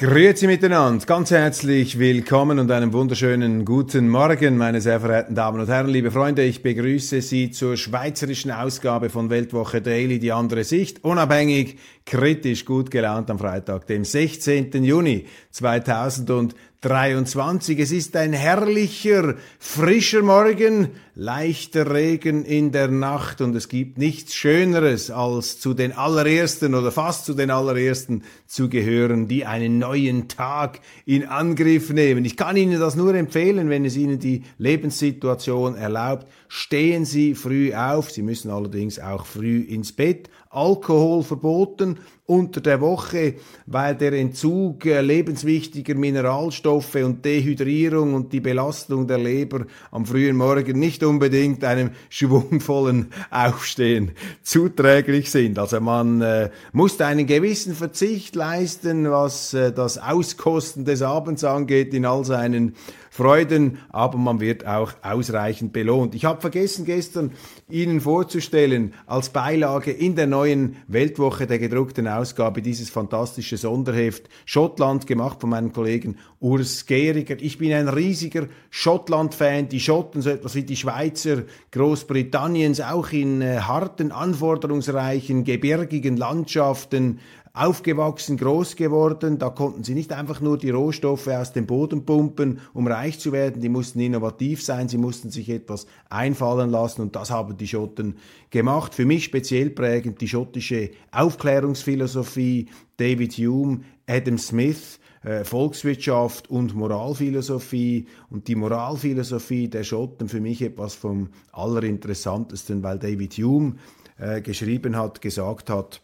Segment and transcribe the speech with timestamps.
[0.00, 5.66] Grüezi miteinander, ganz herzlich willkommen und einen wunderschönen guten Morgen, meine sehr verehrten Damen und
[5.66, 6.44] Herren, liebe Freunde.
[6.44, 12.92] Ich begrüße Sie zur schweizerischen Ausgabe von Weltwoche Daily, die andere Sicht, unabhängig, kritisch, gut
[12.92, 14.70] gelaunt am Freitag, dem 16.
[14.84, 17.80] Juni 2000 23.
[17.80, 24.36] Es ist ein herrlicher, frischer Morgen, leichter Regen in der Nacht und es gibt nichts
[24.36, 30.28] Schöneres, als zu den allerersten oder fast zu den allerersten zu gehören, die einen neuen
[30.28, 32.24] Tag in Angriff nehmen.
[32.24, 36.28] Ich kann Ihnen das nur empfehlen, wenn es Ihnen die Lebenssituation erlaubt.
[36.48, 38.10] Stehen Sie früh auf.
[38.10, 40.30] Sie müssen allerdings auch früh ins Bett.
[40.50, 43.34] Alkohol verboten unter der Woche,
[43.66, 50.36] weil der Entzug äh, lebenswichtiger Mineralstoffe und Dehydrierung und die Belastung der Leber am frühen
[50.36, 55.58] Morgen nicht unbedingt einem schwungvollen Aufstehen zuträglich sind.
[55.58, 61.92] Also man äh, muss einen gewissen Verzicht leisten, was äh, das Auskosten des Abends angeht
[61.92, 62.74] in all seinen
[63.18, 66.14] Freuden, aber man wird auch ausreichend belohnt.
[66.14, 67.32] Ich habe vergessen gestern
[67.68, 75.08] Ihnen vorzustellen, als Beilage in der neuen Weltwoche der gedruckten Ausgabe dieses fantastische Sonderheft Schottland
[75.08, 77.34] gemacht von meinem Kollegen Urs Gehriger.
[77.40, 79.68] Ich bin ein riesiger Schottland-Fan.
[79.68, 81.42] Die Schotten, so etwas wie die Schweizer
[81.72, 87.18] Großbritanniens, auch in äh, harten, anforderungsreichen, gebirgigen Landschaften,
[87.58, 89.38] aufgewachsen, groß geworden.
[89.38, 93.32] Da konnten sie nicht einfach nur die Rohstoffe aus dem Boden pumpen, um reich zu
[93.32, 93.60] werden.
[93.60, 98.16] Die mussten innovativ sein, sie mussten sich etwas einfallen lassen und das haben die Schotten
[98.50, 98.94] gemacht.
[98.94, 108.06] Für mich speziell prägend die schottische Aufklärungsphilosophie, David Hume, Adam Smith, äh, Volkswirtschaft und Moralphilosophie
[108.30, 113.74] und die Moralphilosophie der Schotten für mich etwas vom Allerinteressantesten, weil David Hume
[114.18, 116.00] äh, geschrieben hat, gesagt hat,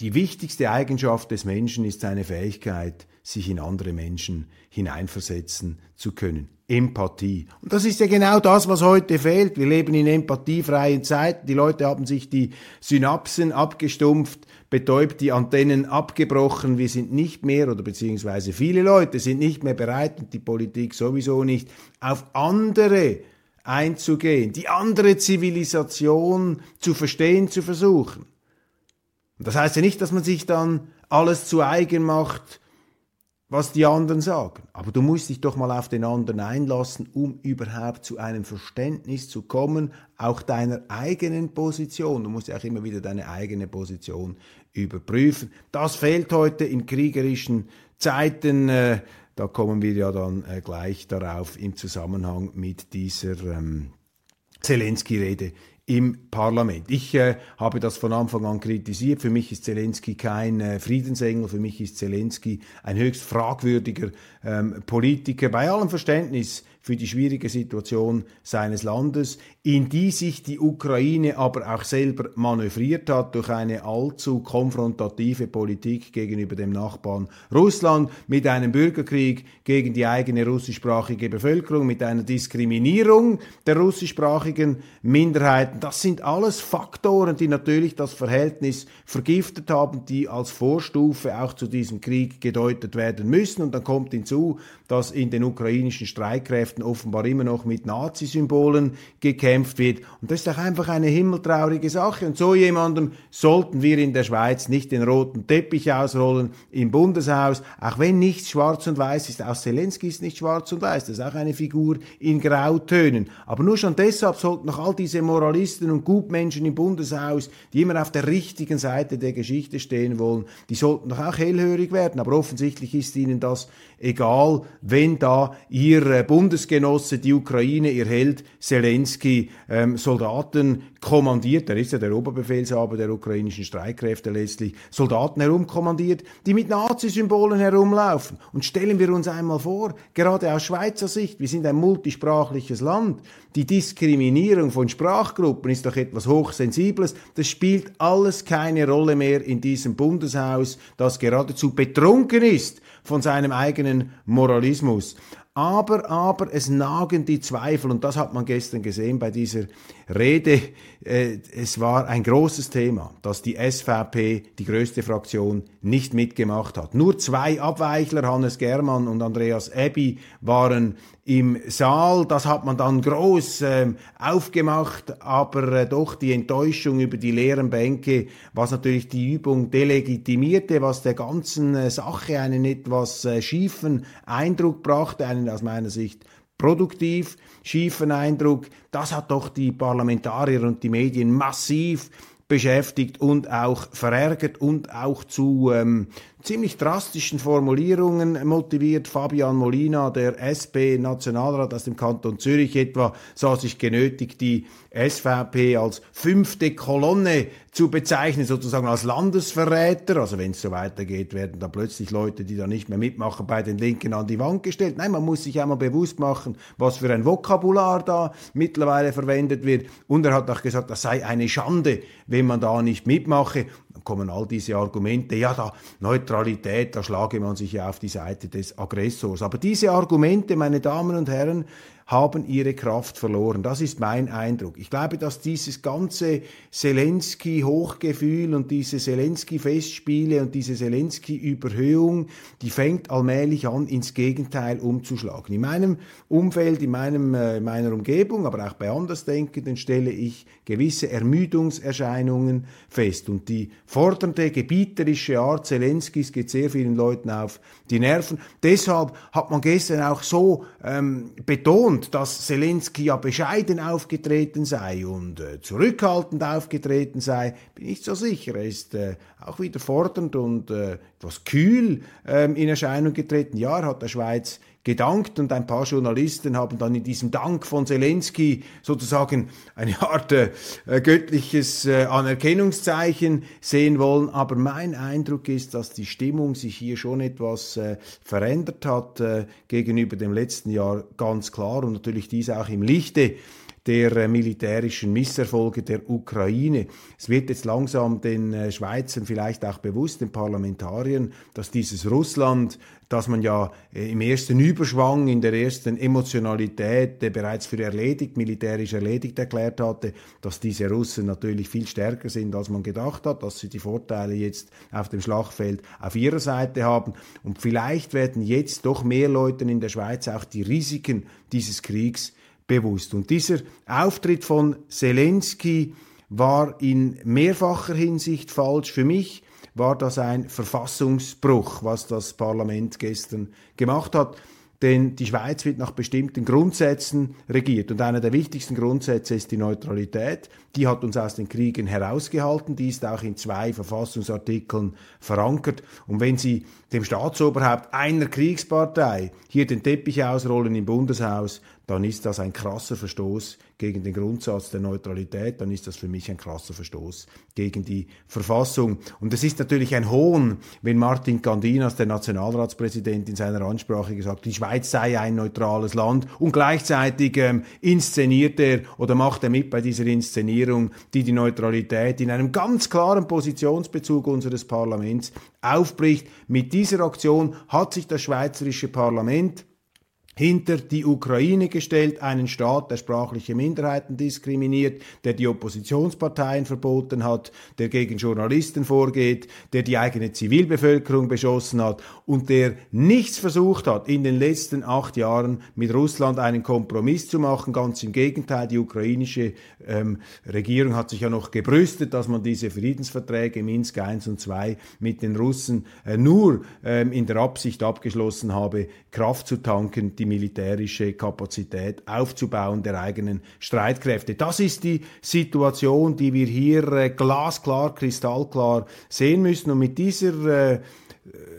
[0.00, 6.48] die wichtigste Eigenschaft des Menschen ist seine Fähigkeit, sich in andere Menschen hineinversetzen zu können.
[6.66, 7.46] Empathie.
[7.60, 9.58] Und das ist ja genau das, was heute fehlt.
[9.58, 11.46] Wir leben in empathiefreien Zeiten.
[11.46, 12.50] Die Leute haben sich die
[12.80, 16.78] Synapsen abgestumpft, betäubt, die Antennen abgebrochen.
[16.78, 20.94] Wir sind nicht mehr, oder beziehungsweise viele Leute sind nicht mehr bereit, und die Politik
[20.94, 21.68] sowieso nicht,
[22.00, 23.18] auf andere
[23.64, 28.24] einzugehen, die andere Zivilisation zu verstehen, zu versuchen.
[29.44, 32.60] Das heißt ja nicht, dass man sich dann alles zu eigen macht,
[33.52, 34.62] was die anderen sagen.
[34.72, 39.28] Aber du musst dich doch mal auf den anderen einlassen, um überhaupt zu einem Verständnis
[39.28, 42.24] zu kommen, auch deiner eigenen Position.
[42.24, 44.38] Du musst ja auch immer wieder deine eigene Position
[44.72, 45.52] überprüfen.
[45.70, 48.70] Das fehlt heute in kriegerischen Zeiten.
[48.70, 49.02] Äh,
[49.34, 53.92] da kommen wir ja dann äh, gleich darauf im Zusammenhang mit dieser ähm,
[54.62, 55.52] Zelensky-Rede
[55.86, 56.90] im Parlament.
[56.90, 59.20] Ich äh, habe das von Anfang an kritisiert.
[59.20, 64.10] Für mich ist Zelensky kein äh, Friedensengel, für mich ist Zelensky ein höchst fragwürdiger
[64.44, 65.48] ähm, Politiker.
[65.48, 71.72] Bei allem Verständnis für die schwierige Situation seines Landes, in die sich die Ukraine aber
[71.72, 78.72] auch selber manövriert hat durch eine allzu konfrontative Politik gegenüber dem Nachbarn Russland, mit einem
[78.72, 85.78] Bürgerkrieg gegen die eigene russischsprachige Bevölkerung, mit einer Diskriminierung der russischsprachigen Minderheiten.
[85.78, 91.68] Das sind alles Faktoren, die natürlich das Verhältnis vergiftet haben, die als Vorstufe auch zu
[91.68, 93.62] diesem Krieg gedeutet werden müssen.
[93.62, 98.92] Und dann kommt hinzu, dass in den ukrainischen Streitkräften Kräften offenbar immer noch mit Nazi-Symbolen
[99.20, 99.98] gekämpft wird.
[100.20, 102.26] Und das ist doch einfach eine himmeltraurige Sache.
[102.26, 107.62] Und so jemandem sollten wir in der Schweiz nicht den roten Teppich ausrollen im Bundeshaus,
[107.80, 109.42] auch wenn nichts schwarz und weiß ist.
[109.42, 113.28] Auch Zelensky ist nicht schwarz und weiß, das ist auch eine Figur in Grautönen.
[113.46, 118.00] Aber nur schon deshalb sollten noch all diese Moralisten und Gutmenschen im Bundeshaus, die immer
[118.00, 122.20] auf der richtigen Seite der Geschichte stehen wollen, die sollten doch auch hellhörig werden.
[122.20, 123.68] Aber offensichtlich ist ihnen das
[124.02, 131.76] egal, wenn da ihr äh, Bundesgenosse, die Ukraine, ihr Held Zelensky, ähm, Soldaten kommandiert, er
[131.76, 138.38] ist ja der Oberbefehlshaber der ukrainischen Streitkräfte letztlich, Soldaten herumkommandiert, die mit Nazi-Symbolen herumlaufen.
[138.52, 143.20] Und stellen wir uns einmal vor, gerade aus Schweizer Sicht, wir sind ein multisprachliches Land,
[143.54, 149.60] die Diskriminierung von Sprachgruppen ist doch etwas Hochsensibles, das spielt alles keine Rolle mehr in
[149.60, 153.91] diesem Bundeshaus, das geradezu betrunken ist von seinem eigenen
[154.24, 155.16] Moralismus.
[155.54, 159.64] Aber, aber es nagen die Zweifel und das hat man gestern gesehen bei dieser
[160.08, 160.62] Rede.
[161.04, 166.94] Äh, es war ein großes Thema, dass die SVP, die größte Fraktion, nicht mitgemacht hat.
[166.94, 172.26] Nur zwei Abweichler, Hannes Germann und Andreas Ebbi, waren im Saal.
[172.26, 177.70] Das hat man dann groß äh, aufgemacht, aber äh, doch die Enttäuschung über die leeren
[177.70, 184.04] Bänke, was natürlich die Übung delegitimierte, was der ganzen äh, Sache einen etwas äh, schiefen
[184.26, 186.24] Eindruck brachte, einen aus meiner Sicht
[186.58, 188.66] produktiv schiefen Eindruck.
[188.92, 192.10] Das hat doch die Parlamentarier und die Medien massiv
[192.52, 196.08] beschäftigt und auch verärgert und auch zu ähm,
[196.42, 199.08] ziemlich drastischen Formulierungen motiviert.
[199.08, 206.02] Fabian Molina, der SP-Nationalrat aus dem Kanton Zürich etwa, sah sich genötigt, die SVP als
[206.12, 210.18] fünfte Kolonne zu bezeichnen, sozusagen als Landesverräter.
[210.18, 213.62] Also wenn es so weitergeht, werden da plötzlich Leute, die da nicht mehr mitmachen, bei
[213.62, 214.98] den Linken an die Wand gestellt.
[214.98, 219.86] Nein, man muss sich einmal bewusst machen, was für ein Vokabular da mittlerweile verwendet wird.
[220.06, 223.66] Und er hat auch gesagt, das sei eine Schande, wenn man da nicht mitmache
[224.04, 228.48] kommen all diese Argumente, ja, da Neutralität, da schlage man sich ja auf die Seite
[228.48, 229.42] des Aggressors.
[229.42, 231.64] Aber diese Argumente, meine Damen und Herren,
[232.06, 233.62] haben ihre Kraft verloren.
[233.62, 234.78] Das ist mein Eindruck.
[234.78, 242.26] Ich glaube, dass dieses ganze Zelensky-Hochgefühl und diese Zelensky-Festspiele und diese Zelensky-Überhöhung,
[242.60, 245.54] die fängt allmählich an, ins Gegenteil umzuschlagen.
[245.54, 251.10] In meinem Umfeld, in meinem, äh, meiner Umgebung, aber auch bei Andersdenkenden stelle ich gewisse
[251.10, 253.28] Ermüdungserscheinungen fest.
[253.28, 257.60] Und die fordernde, gebieterische Art Zelenskys geht sehr vielen Leuten auf
[257.90, 258.38] die Nerven.
[258.62, 265.06] Deshalb hat man gestern auch so ähm, betont, betont, dass Zelensky ja bescheiden aufgetreten sei
[265.06, 268.54] und äh, zurückhaltend aufgetreten sei, bin ich so sicher.
[268.56, 273.56] Er ist äh, auch wieder fordernd und äh, etwas kühl ähm, in Erscheinung getreten.
[273.56, 277.66] Ja, er hat der Schweiz gedankt und ein paar Journalisten haben dann in diesem Dank
[277.66, 280.50] von Zelensky sozusagen eine Art äh,
[280.86, 284.28] göttliches äh, Anerkennungszeichen sehen wollen.
[284.28, 289.46] Aber mein Eindruck ist, dass die Stimmung sich hier schon etwas äh, verändert hat äh,
[289.68, 293.34] gegenüber dem letzten Jahr ganz klar und natürlich dies auch im Lichte
[293.86, 296.86] der äh, militärischen Misserfolge der Ukraine.
[297.18, 302.78] Es wird jetzt langsam den äh, Schweizern vielleicht auch bewusst, den Parlamentariern, dass dieses Russland,
[303.08, 308.92] das man ja äh, im ersten Überschwang, in der ersten Emotionalität bereits für erledigt, militärisch
[308.92, 313.58] erledigt erklärt hatte, dass diese Russen natürlich viel stärker sind, als man gedacht hat, dass
[313.58, 317.14] sie die Vorteile jetzt auf dem Schlachtfeld auf ihrer Seite haben.
[317.42, 322.32] Und vielleicht werden jetzt doch mehr Leuten in der Schweiz auch die Risiken dieses Kriegs
[322.72, 323.12] bewusst.
[323.12, 325.94] Und dieser Auftritt von Zelensky
[326.30, 328.92] war in mehrfacher Hinsicht falsch.
[328.92, 329.42] Für mich
[329.74, 334.36] war das ein Verfassungsbruch, was das Parlament gestern gemacht hat.
[334.80, 337.92] Denn die Schweiz wird nach bestimmten Grundsätzen regiert.
[337.92, 340.48] Und einer der wichtigsten Grundsätze ist die Neutralität.
[340.74, 342.74] Die hat uns aus den Kriegen herausgehalten.
[342.74, 345.84] Die ist auch in zwei Verfassungsartikeln verankert.
[346.08, 351.60] Und wenn Sie dem Staatsoberhaupt einer Kriegspartei hier den Teppich ausrollen im Bundeshaus,
[351.92, 356.08] dann ist das ein krasser Verstoß gegen den Grundsatz der Neutralität, dann ist das für
[356.08, 358.96] mich ein krasser Verstoß gegen die Verfassung.
[359.20, 364.46] Und es ist natürlich ein Hohn, wenn Martin Candinas, der Nationalratspräsident, in seiner Ansprache gesagt
[364.46, 369.68] die Schweiz sei ein neutrales Land und gleichzeitig ähm, inszeniert er oder macht er mit
[369.68, 375.30] bei dieser Inszenierung, die die Neutralität in einem ganz klaren Positionsbezug unseres Parlaments
[375.60, 376.26] aufbricht.
[376.48, 379.66] Mit dieser Aktion hat sich das schweizerische Parlament
[380.34, 387.52] hinter die Ukraine gestellt, einen Staat, der sprachliche Minderheiten diskriminiert, der die Oppositionsparteien verboten hat,
[387.78, 394.08] der gegen Journalisten vorgeht, der die eigene Zivilbevölkerung beschossen hat und der nichts versucht hat,
[394.08, 397.74] in den letzten acht Jahren mit Russland einen Kompromiss zu machen.
[397.74, 399.52] Ganz im Gegenteil, die ukrainische
[399.86, 404.76] ähm, Regierung hat sich ja noch gebrüstet, dass man diese Friedensverträge Minsk I und II
[404.98, 410.26] mit den Russen äh, nur ähm, in der Absicht abgeschlossen habe, Kraft zu tanken, die
[410.26, 414.36] militärische Kapazität aufzubauen der eigenen Streitkräfte.
[414.36, 419.72] Das ist die Situation, die wir hier äh, glasklar, kristallklar sehen müssen.
[419.72, 420.80] Und mit dieser äh,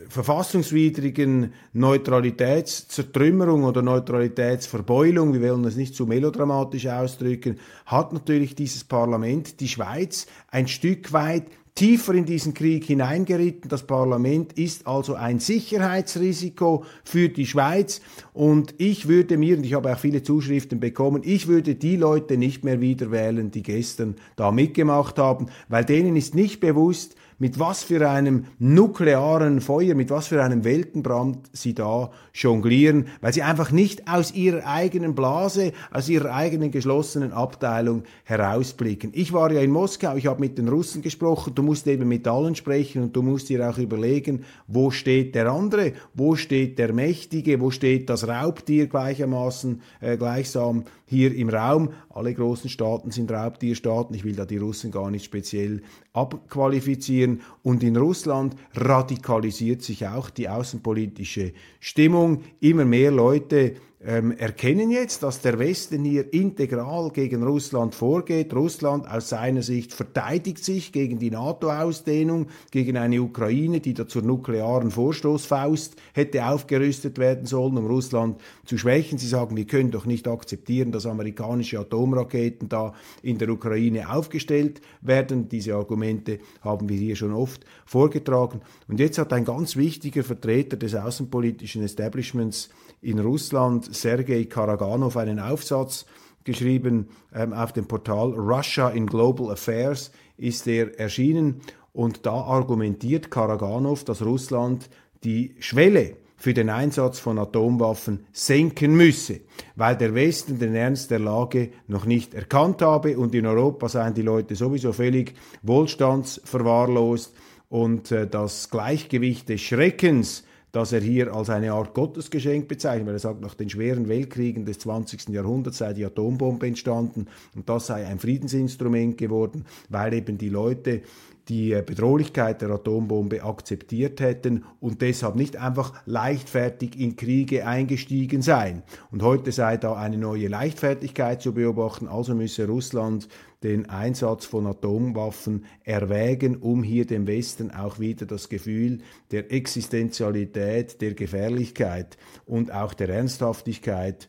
[0.08, 9.60] verfassungswidrigen Neutralitätszertrümmerung oder Neutralitätsverbeulung, wir wollen das nicht zu melodramatisch ausdrücken, hat natürlich dieses Parlament
[9.60, 13.68] die Schweiz ein Stück weit tiefer in diesen Krieg hineingeritten.
[13.68, 18.00] Das Parlament ist also ein Sicherheitsrisiko für die Schweiz.
[18.32, 22.36] Und ich würde mir, und ich habe auch viele Zuschriften bekommen, ich würde die Leute
[22.36, 27.58] nicht mehr wieder wählen, die gestern da mitgemacht haben, weil denen ist nicht bewusst, mit
[27.58, 33.42] was für einem nuklearen Feuer, mit was für einem Weltenbrand sie da jonglieren, weil sie
[33.42, 39.10] einfach nicht aus ihrer eigenen Blase, aus ihrer eigenen geschlossenen Abteilung herausblicken.
[39.14, 42.26] Ich war ja in Moskau, ich habe mit den Russen gesprochen, du musst eben mit
[42.26, 46.92] allen sprechen und du musst dir auch überlegen, wo steht der andere, wo steht der
[46.92, 51.90] Mächtige, wo steht das Raubtier gleichermaßen, äh, gleichsam hier im Raum.
[52.10, 54.14] Alle großen Staaten sind Raubtierstaaten.
[54.14, 55.82] Ich will da die Russen gar nicht speziell
[56.12, 57.42] abqualifizieren.
[57.62, 62.42] Und in Russland radikalisiert sich auch die außenpolitische Stimmung.
[62.60, 63.74] Immer mehr Leute
[64.06, 68.52] ähm, erkennen jetzt, dass der Westen hier integral gegen Russland vorgeht.
[68.54, 74.22] Russland aus seiner Sicht verteidigt sich gegen die NATO-Ausdehnung, gegen eine Ukraine, die da zur
[74.22, 79.16] nuklearen Vorstoßfaust hätte aufgerüstet werden sollen, um Russland zu schwächen.
[79.16, 82.92] Sie sagen, wir können doch nicht akzeptieren, dass amerikanische Atomraketen da
[83.22, 85.48] in der Ukraine aufgestellt werden.
[85.48, 88.60] Diese Argumente haben wir hier schon oft vorgetragen.
[88.86, 92.68] Und jetzt hat ein ganz wichtiger Vertreter des außenpolitischen Establishments
[93.00, 96.06] in Russland, Sergei Karaganov, einen Aufsatz
[96.44, 101.60] geschrieben ähm, auf dem Portal Russia in Global Affairs ist er erschienen.
[101.92, 104.90] Und da argumentiert Karaganov, dass Russland
[105.22, 109.40] die Schwelle für den Einsatz von Atomwaffen senken müsse,
[109.76, 113.16] weil der Westen den Ernst der Lage noch nicht erkannt habe.
[113.16, 117.34] Und in Europa seien die Leute sowieso völlig wohlstandsverwahrlost.
[117.68, 123.14] Und äh, das Gleichgewicht des Schreckens dass er hier als eine Art Gottesgeschenk bezeichnet, weil
[123.14, 125.28] er sagt, nach den schweren Weltkriegen des 20.
[125.28, 131.02] Jahrhunderts sei die Atombombe entstanden und das sei ein Friedensinstrument geworden, weil eben die Leute
[131.48, 138.82] die Bedrohlichkeit der Atombombe akzeptiert hätten und deshalb nicht einfach leichtfertig in Kriege eingestiegen seien.
[139.10, 143.28] Und heute sei da eine neue Leichtfertigkeit zu beobachten, also müsse Russland
[143.62, 148.98] den Einsatz von Atomwaffen erwägen, um hier dem Westen auch wieder das Gefühl
[149.30, 154.28] der Existenzialität, der Gefährlichkeit und auch der Ernsthaftigkeit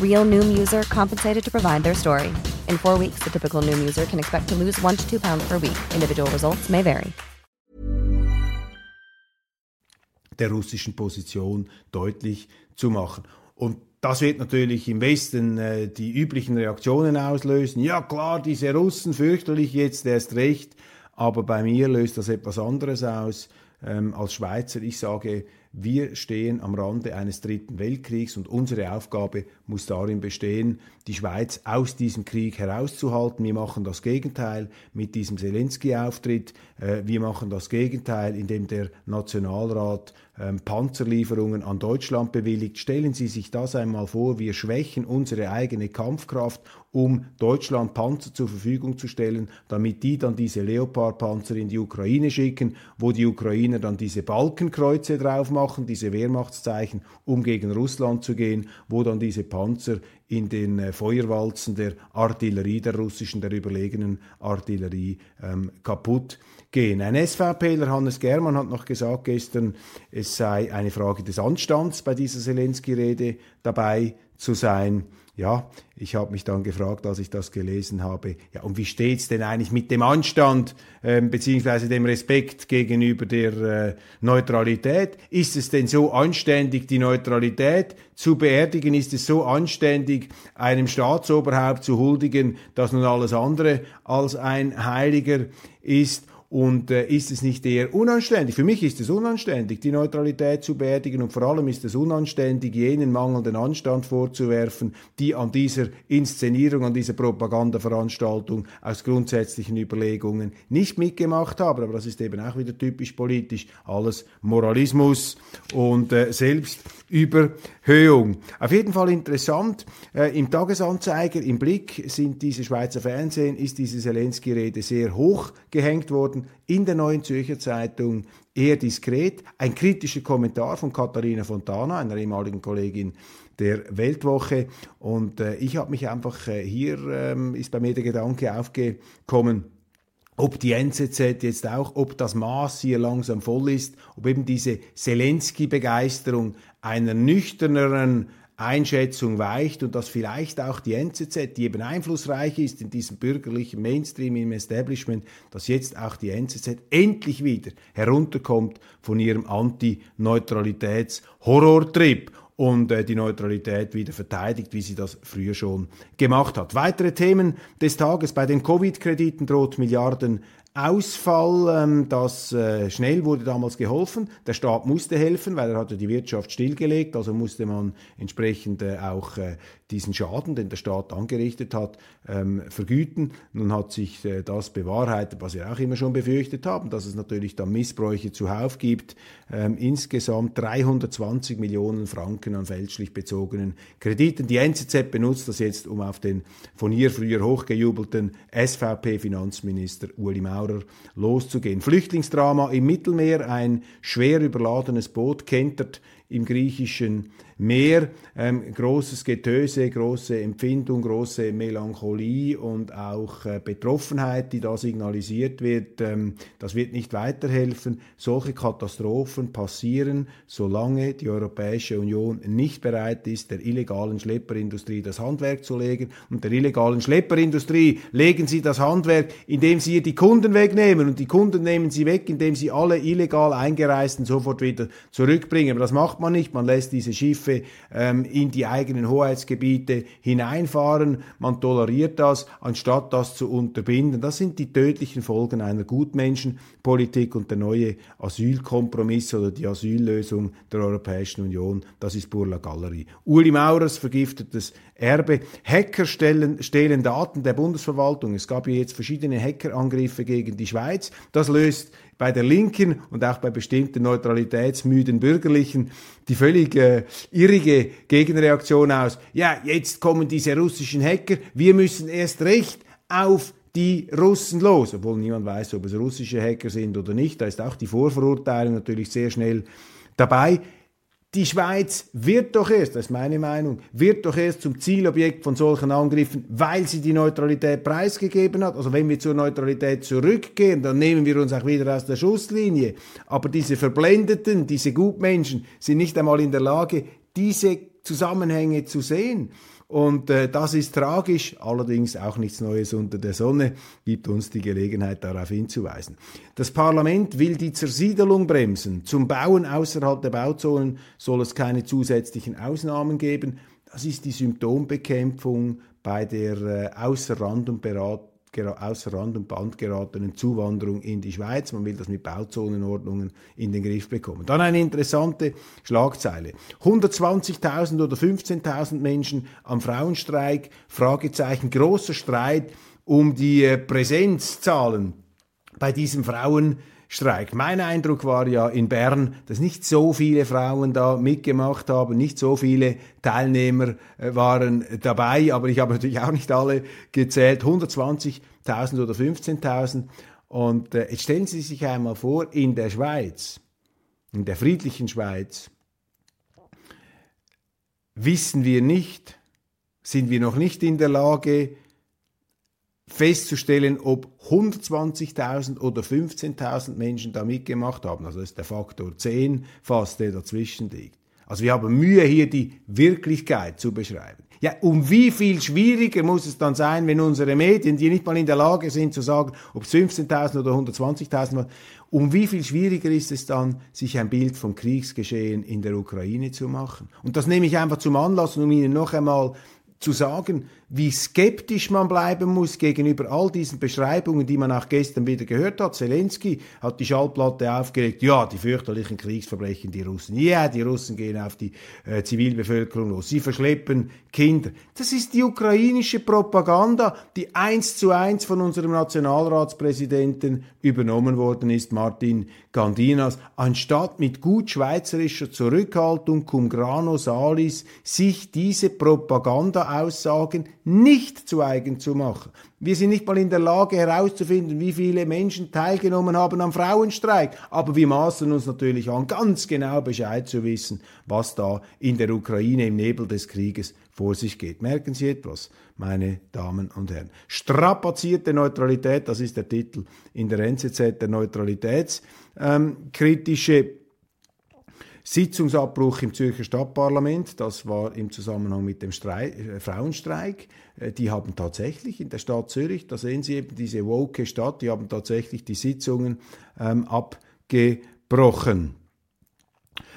[0.00, 2.32] Real Noom user compensated to provide their story.
[2.68, 5.44] In four weeks, the typical Noom user can expect to lose one to two pounds
[5.48, 5.76] per week.
[5.92, 7.12] Individual results may vary.
[10.38, 13.24] Der russischen Position deutlich zu machen.
[13.54, 17.82] Und Das wird natürlich im Westen äh, die üblichen Reaktionen auslösen.
[17.82, 20.76] Ja klar, diese Russen fürchterlich jetzt erst recht,
[21.14, 23.48] aber bei mir löst das etwas anderes aus.
[23.82, 25.46] Ähm, als Schweizer, ich sage,
[25.76, 30.78] wir stehen am Rande eines dritten Weltkriegs und unsere Aufgabe muss darin bestehen,
[31.08, 33.44] die Schweiz aus diesem Krieg herauszuhalten.
[33.44, 36.54] Wir machen das Gegenteil mit diesem Zelensky-Auftritt.
[36.80, 42.78] Äh, wir machen das Gegenteil, indem der Nationalrat ähm, Panzerlieferungen an Deutschland bewilligt.
[42.78, 46.60] Stellen Sie sich das einmal vor, wir schwächen unsere eigene Kampfkraft,
[46.90, 52.30] um Deutschland Panzer zur Verfügung zu stellen, damit die dann diese Leopard-Panzer in die Ukraine
[52.30, 58.34] schicken, wo die Ukrainer dann diese Balkenkreuze drauf machen, diese Wehrmachtszeichen, um gegen Russland zu
[58.34, 64.18] gehen, wo dann diese Panzer in den äh, Feuerwalzen der Artillerie, der russischen, der überlegenen
[64.40, 66.38] Artillerie ähm, kaputt
[66.70, 67.02] gehen.
[67.02, 69.74] Ein SVPler, Hannes Germann, hat noch gesagt gestern,
[70.10, 75.04] es sei eine Frage des Anstands, bei dieser Zelensky-Rede dabei zu sein.
[75.36, 79.26] Ja, ich habe mich dann gefragt, als ich das gelesen habe, ja, und wie steht's
[79.26, 85.18] denn eigentlich mit dem Anstand ähm, beziehungsweise dem Respekt gegenüber der äh, Neutralität?
[85.30, 88.94] Ist es denn so anständig, die Neutralität zu beerdigen?
[88.94, 95.46] Ist es so anständig, einem Staatsoberhaupt zu huldigen, das nun alles andere als ein Heiliger
[95.82, 96.28] ist?
[96.54, 98.54] Und äh, ist es nicht eher unanständig?
[98.54, 102.76] Für mich ist es unanständig, die Neutralität zu beerdigen und vor allem ist es unanständig,
[102.76, 110.96] jenen mangelnden Anstand vorzuwerfen, die an dieser Inszenierung, an dieser Propagandaveranstaltung aus grundsätzlichen Überlegungen nicht
[110.96, 111.82] mitgemacht haben.
[111.82, 113.66] Aber das ist eben auch wieder typisch politisch.
[113.84, 115.36] Alles Moralismus
[115.74, 118.36] und äh, Selbstüberhöhung.
[118.60, 119.86] Auf jeden Fall interessant.
[120.14, 126.12] Äh, Im Tagesanzeiger, im Blick sind diese Schweizer Fernsehen, ist diese Zelensky-Rede sehr hoch gehängt
[126.12, 128.24] worden in der Neuen Zürcher Zeitung
[128.54, 129.42] eher diskret.
[129.58, 133.12] Ein kritischer Kommentar von Katharina Fontana, einer ehemaligen Kollegin
[133.58, 134.68] der Weltwoche.
[134.98, 139.64] Und äh, ich habe mich einfach, äh, hier ähm, ist bei mir der Gedanke aufgekommen,
[140.36, 144.80] ob die NZZ jetzt auch, ob das Maß hier langsam voll ist, ob eben diese
[144.94, 152.80] Zelensky-Begeisterung einer nüchterneren Einschätzung weicht und dass vielleicht auch die NZZ, die eben einflussreich ist
[152.80, 159.18] in diesem bürgerlichen Mainstream im Establishment, dass jetzt auch die NZZ endlich wieder herunterkommt von
[159.18, 166.76] ihrem Anti-Neutralitäts-Horrortrip und äh, die Neutralität wieder verteidigt, wie sie das früher schon gemacht hat.
[166.76, 168.32] Weitere Themen des Tages.
[168.32, 170.44] Bei den Covid-Krediten droht Milliarden
[170.76, 174.28] Ausfall, ähm, das äh, schnell wurde damals geholfen.
[174.44, 178.98] Der Staat musste helfen, weil er hatte die Wirtschaft stillgelegt, also musste man entsprechend äh,
[178.98, 179.56] auch äh,
[179.92, 183.30] diesen Schaden, den der Staat angerichtet hat, ähm, vergüten.
[183.52, 187.14] Nun hat sich äh, das bewahrheitet, was wir auch immer schon befürchtet haben, dass es
[187.14, 189.14] natürlich dann Missbräuche zuhauf gibt.
[189.52, 194.48] Ähm, insgesamt 320 Millionen Franken an fälschlich bezogenen Krediten.
[194.48, 196.42] Die NZZ benutzt das jetzt, um auf den
[196.74, 200.63] von ihr früher hochgejubelten SVP-Finanzminister Uli Maurer
[201.14, 201.80] loszugehen.
[201.80, 208.08] Flüchtlingsdrama im Mittelmeer, ein schwer überladenes Boot kentert im griechischen Meer.
[208.36, 216.00] Ähm, großes Getöse, große Empfindung, große Melancholie und auch äh, Betroffenheit, die da signalisiert wird.
[216.00, 218.00] Ähm, das wird nicht weiterhelfen.
[218.16, 225.64] Solche Katastrophen passieren, solange die Europäische Union nicht bereit ist, der illegalen Schlepperindustrie das Handwerk
[225.64, 226.08] zu legen.
[226.30, 231.06] Und der illegalen Schlepperindustrie legen sie das Handwerk, indem sie ihr die Kunden wegnehmen.
[231.06, 235.70] Und die Kunden nehmen sie weg, indem sie alle illegal Eingereisten sofort wieder zurückbringen.
[235.70, 236.54] Aber das macht man nicht.
[236.54, 241.18] Man lässt diese Schiffe ähm, in die eigenen Hoheitsgebiete hineinfahren.
[241.38, 244.20] Man toleriert das, anstatt das zu unterbinden.
[244.20, 250.80] Das sind die tödlichen Folgen einer Gutmenschenpolitik und der neue Asylkompromiss oder die Asyllösung der
[250.80, 251.84] Europäischen Union.
[252.00, 253.06] Das ist Burla Galerie.
[253.24, 255.40] Uli Maurers vergiftetes Erbe.
[255.64, 258.34] Hacker stellen, stehlen Daten der Bundesverwaltung.
[258.34, 261.10] Es gab ja jetzt verschiedene Hackerangriffe gegen die Schweiz.
[261.32, 265.90] Das löst bei der Linken und auch bei bestimmten neutralitätsmüden Bürgerlichen
[266.28, 269.18] die völlig äh, irrige Gegenreaktion aus.
[269.32, 275.18] Ja, jetzt kommen diese russischen Hacker, wir müssen erst recht auf die Russen los, obwohl
[275.18, 277.40] niemand weiß, ob es russische Hacker sind oder nicht.
[277.40, 279.64] Da ist auch die Vorverurteilung natürlich sehr schnell
[280.16, 280.60] dabei.
[281.34, 285.56] Die Schweiz wird doch erst, das ist meine Meinung, wird doch erst zum Zielobjekt von
[285.56, 288.76] solchen Angriffen, weil sie die Neutralität preisgegeben hat.
[288.76, 292.94] Also wenn wir zur Neutralität zurückgehen, dann nehmen wir uns auch wieder aus der Schusslinie.
[293.26, 297.04] Aber diese Verblendeten, diese Gutmenschen sind nicht einmal in der Lage,
[297.36, 299.50] diese Zusammenhänge zu sehen.
[299.94, 304.60] Und äh, das ist tragisch, allerdings auch nichts Neues unter der Sonne, gibt uns die
[304.60, 306.16] Gelegenheit darauf hinzuweisen.
[306.56, 309.04] Das Parlament will die Zersiedelung bremsen.
[309.04, 313.60] Zum Bauen außerhalb der Bauzonen soll es keine zusätzlichen Ausnahmen geben.
[313.84, 319.78] Das ist die Symptombekämpfung bei der äh, außer Rand und Beratung außer Rand und Band
[319.78, 321.72] geratenen Zuwanderung in die Schweiz.
[321.72, 324.46] Man will das mit Bauzonenordnungen in den Griff bekommen.
[324.46, 326.52] Dann eine interessante Schlagzeile.
[326.82, 332.72] 120.000 oder 15.000 Menschen am Frauenstreik, Fragezeichen, großer Streit
[333.04, 335.14] um die äh, Präsenzzahlen
[335.78, 336.93] bei diesem Frauenstreik.
[337.08, 337.54] Streik.
[337.54, 342.38] Mein Eindruck war ja in Bern, dass nicht so viele Frauen da mitgemacht haben, nicht
[342.38, 349.02] so viele Teilnehmer äh, waren dabei, aber ich habe natürlich auch nicht alle gezählt, 120.000
[349.02, 350.04] oder 15.000.
[350.48, 353.60] Und äh, jetzt stellen Sie sich einmal vor, in der Schweiz,
[354.32, 355.70] in der friedlichen Schweiz,
[358.14, 359.38] wissen wir nicht,
[360.02, 361.76] sind wir noch nicht in der Lage,
[363.06, 368.24] festzustellen, ob 120.000 oder 15.000 Menschen da mitgemacht haben.
[368.26, 371.18] Also das ist der Faktor 10 fast, der dazwischen liegt.
[371.46, 374.44] Also wir haben Mühe hier die Wirklichkeit zu beschreiben.
[374.60, 378.36] Ja, um wie viel schwieriger muss es dann sein, wenn unsere Medien, die nicht mal
[378.38, 381.66] in der Lage sind zu sagen, ob es 15.000 oder 120.000 waren,
[382.08, 386.50] um wie viel schwieriger ist es dann, sich ein Bild vom Kriegsgeschehen in der Ukraine
[386.50, 387.08] zu machen?
[387.22, 389.52] Und das nehme ich einfach zum Anlass, um Ihnen noch einmal
[390.00, 395.26] zu sagen, wie skeptisch man bleiben muss gegenüber all diesen Beschreibungen, die man auch gestern
[395.26, 395.94] wieder gehört hat.
[395.94, 401.38] Zelensky hat die Schallplatte aufgelegt, ja, die fürchterlichen Kriegsverbrechen, die Russen, ja, die Russen gehen
[401.38, 401.72] auf die
[402.04, 404.70] äh, Zivilbevölkerung los, sie verschleppen Kinder.
[404.96, 411.92] Das ist die ukrainische Propaganda, die eins zu eins von unserem Nationalratspräsidenten übernommen worden ist,
[411.92, 421.62] Martin Gandinas, anstatt mit gut schweizerischer Zurückhaltung cum grano salis sich diese Propaganda-Aussagen nicht zu
[421.62, 422.52] eigen zu machen.
[422.78, 427.56] Wir sind nicht mal in der Lage herauszufinden, wie viele Menschen teilgenommen haben am Frauenstreik,
[427.70, 432.28] aber wir maßen uns natürlich an, ganz genau Bescheid zu wissen, was da in der
[432.30, 434.82] Ukraine im Nebel des Krieges vor sich geht.
[434.82, 437.30] Merken Sie etwas, meine Damen und Herren.
[437.48, 444.03] Strapazierte Neutralität, das ist der Titel in der NZZ, der Neutralitätskritische ähm,
[445.26, 450.68] Sitzungsabbruch im Zürcher Stadtparlament, das war im Zusammenhang mit dem Streik, äh, Frauenstreik.
[450.96, 454.82] Äh, die haben tatsächlich in der Stadt Zürich, da sehen Sie eben diese woke Stadt,
[454.82, 456.40] die haben tatsächlich die Sitzungen
[456.78, 458.96] ähm, abgebrochen.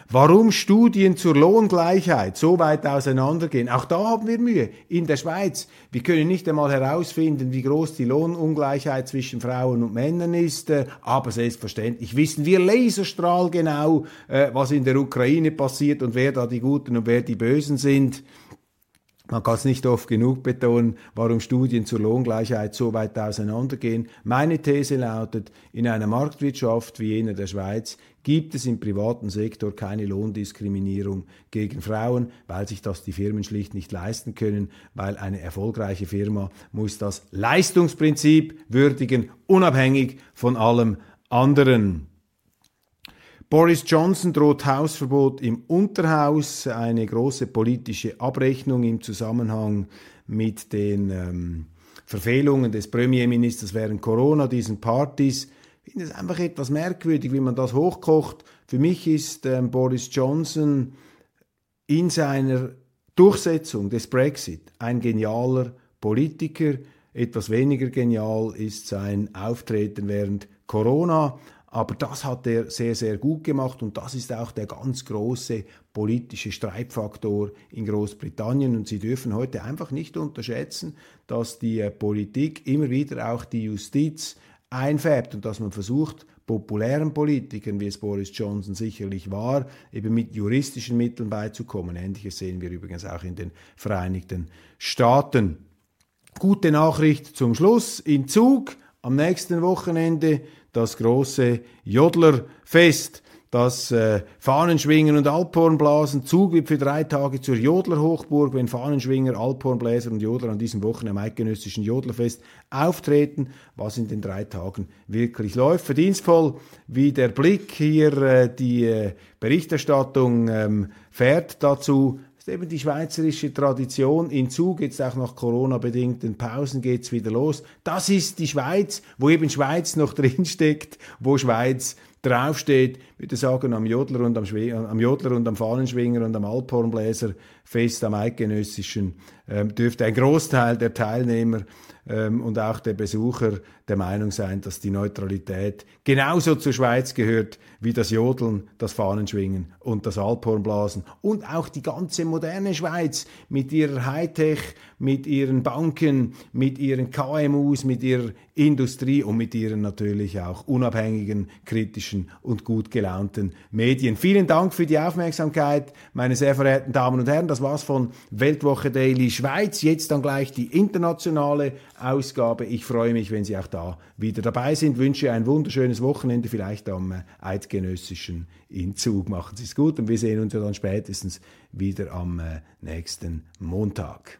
[0.10, 4.70] Warum Studien zur Lohngleichheit so weit auseinandergehen, auch da haben wir Mühe.
[4.88, 9.94] In der Schweiz, wir können nicht einmal herausfinden, wie groß die Lohnungleichheit zwischen Frauen und
[9.94, 16.16] Männern ist, äh, aber selbstverständlich wissen wir laserstrahlgenau, äh, was in der Ukraine passiert und
[16.16, 18.24] wer da die Guten und wer die Bösen sind.
[19.30, 24.08] Man kann es nicht oft genug betonen, warum Studien zur Lohngleichheit so weit auseinandergehen.
[24.24, 29.76] Meine These lautet, in einer Marktwirtschaft wie jener der Schweiz gibt es im privaten Sektor
[29.76, 35.40] keine Lohndiskriminierung gegen Frauen, weil sich das die Firmen schlicht nicht leisten können, weil eine
[35.40, 40.98] erfolgreiche Firma muss das Leistungsprinzip würdigen, unabhängig von allem
[41.30, 42.08] anderen.
[43.50, 49.88] Boris Johnson droht Hausverbot im Unterhaus, eine große politische Abrechnung im Zusammenhang
[50.26, 51.66] mit den ähm,
[52.06, 55.48] Verfehlungen des Premierministers während Corona, diesen Partys.
[55.86, 58.44] Ich finde es einfach etwas merkwürdig, wie man das hochkocht.
[58.68, 60.92] Für mich ist ähm, Boris Johnson
[61.86, 62.72] in seiner
[63.16, 66.74] Durchsetzung des Brexit ein genialer Politiker.
[67.14, 71.40] Etwas weniger genial ist sein Auftreten während Corona.
[71.70, 75.66] Aber das hat er sehr, sehr gut gemacht und das ist auch der ganz große
[75.92, 78.76] politische Streitfaktor in Großbritannien.
[78.76, 80.96] Und Sie dürfen heute einfach nicht unterschätzen,
[81.28, 84.38] dass die äh, Politik immer wieder auch die Justiz
[84.70, 90.34] einfärbt und dass man versucht, populären Politikern, wie es Boris Johnson sicherlich war, eben mit
[90.34, 91.98] juristischen Mitteln beizukommen.
[91.98, 95.58] Ähnliches sehen wir übrigens auch in den Vereinigten Staaten.
[96.40, 98.00] Gute Nachricht zum Schluss.
[98.00, 100.42] In Zug am nächsten Wochenende
[100.78, 103.24] das große Jodlerfest.
[103.50, 106.26] Das äh, Fahnenschwingen und Alphornblasen.
[106.26, 111.12] Zug wird für drei Tage zur Jodlerhochburg, wenn Fahnenschwinger, Alphornbläser und Jodler an diesem Wochenende
[111.12, 115.86] am eidgenössischen Jodlerfest auftreten, was in den drei Tagen wirklich läuft.
[115.86, 116.56] Verdienstvoll,
[116.88, 124.30] wie der Blick hier äh, die äh, Berichterstattung ähm, fährt dazu eben die schweizerische Tradition.
[124.30, 127.64] In Zug jetzt auch nach Corona-bedingten Pausen geht's wieder los.
[127.84, 133.86] Das ist die Schweiz, wo eben Schweiz noch drinsteckt, wo Schweiz draufsteht, würde sagen, am
[133.86, 137.34] Jodler und am, Schwe am Jodler und am Fahnenschwinger und am Alphornbläser
[137.68, 139.16] Fest am Eidgenössischen
[139.50, 141.64] ähm, dürfte ein Großteil der Teilnehmer
[142.08, 147.60] ähm, und auch der Besucher der Meinung sein, dass die Neutralität genauso zur Schweiz gehört
[147.80, 153.72] wie das Jodeln, das Fahnenschwingen und das Alphornblasen und auch die ganze moderne Schweiz mit
[153.72, 154.60] ihrer Hightech,
[155.00, 161.50] mit ihren Banken, mit ihren KMUs, mit ihrer Industrie und mit ihren natürlich auch unabhängigen,
[161.66, 164.16] kritischen und gut gelaunten Medien.
[164.16, 167.48] Vielen Dank für die Aufmerksamkeit, meine sehr verehrten Damen und Herren.
[167.58, 169.82] Das war's von Weltwoche Daily Schweiz.
[169.82, 172.66] Jetzt dann gleich die internationale Ausgabe.
[172.66, 175.00] Ich freue mich, wenn Sie auch da wieder dabei sind.
[175.00, 179.28] Wünsche ein wunderschönes Wochenende, vielleicht am Eidgenössischen in Zug.
[179.28, 181.42] Machen Sie es gut und wir sehen uns ja dann spätestens
[181.72, 184.40] wieder am äh, nächsten Montag.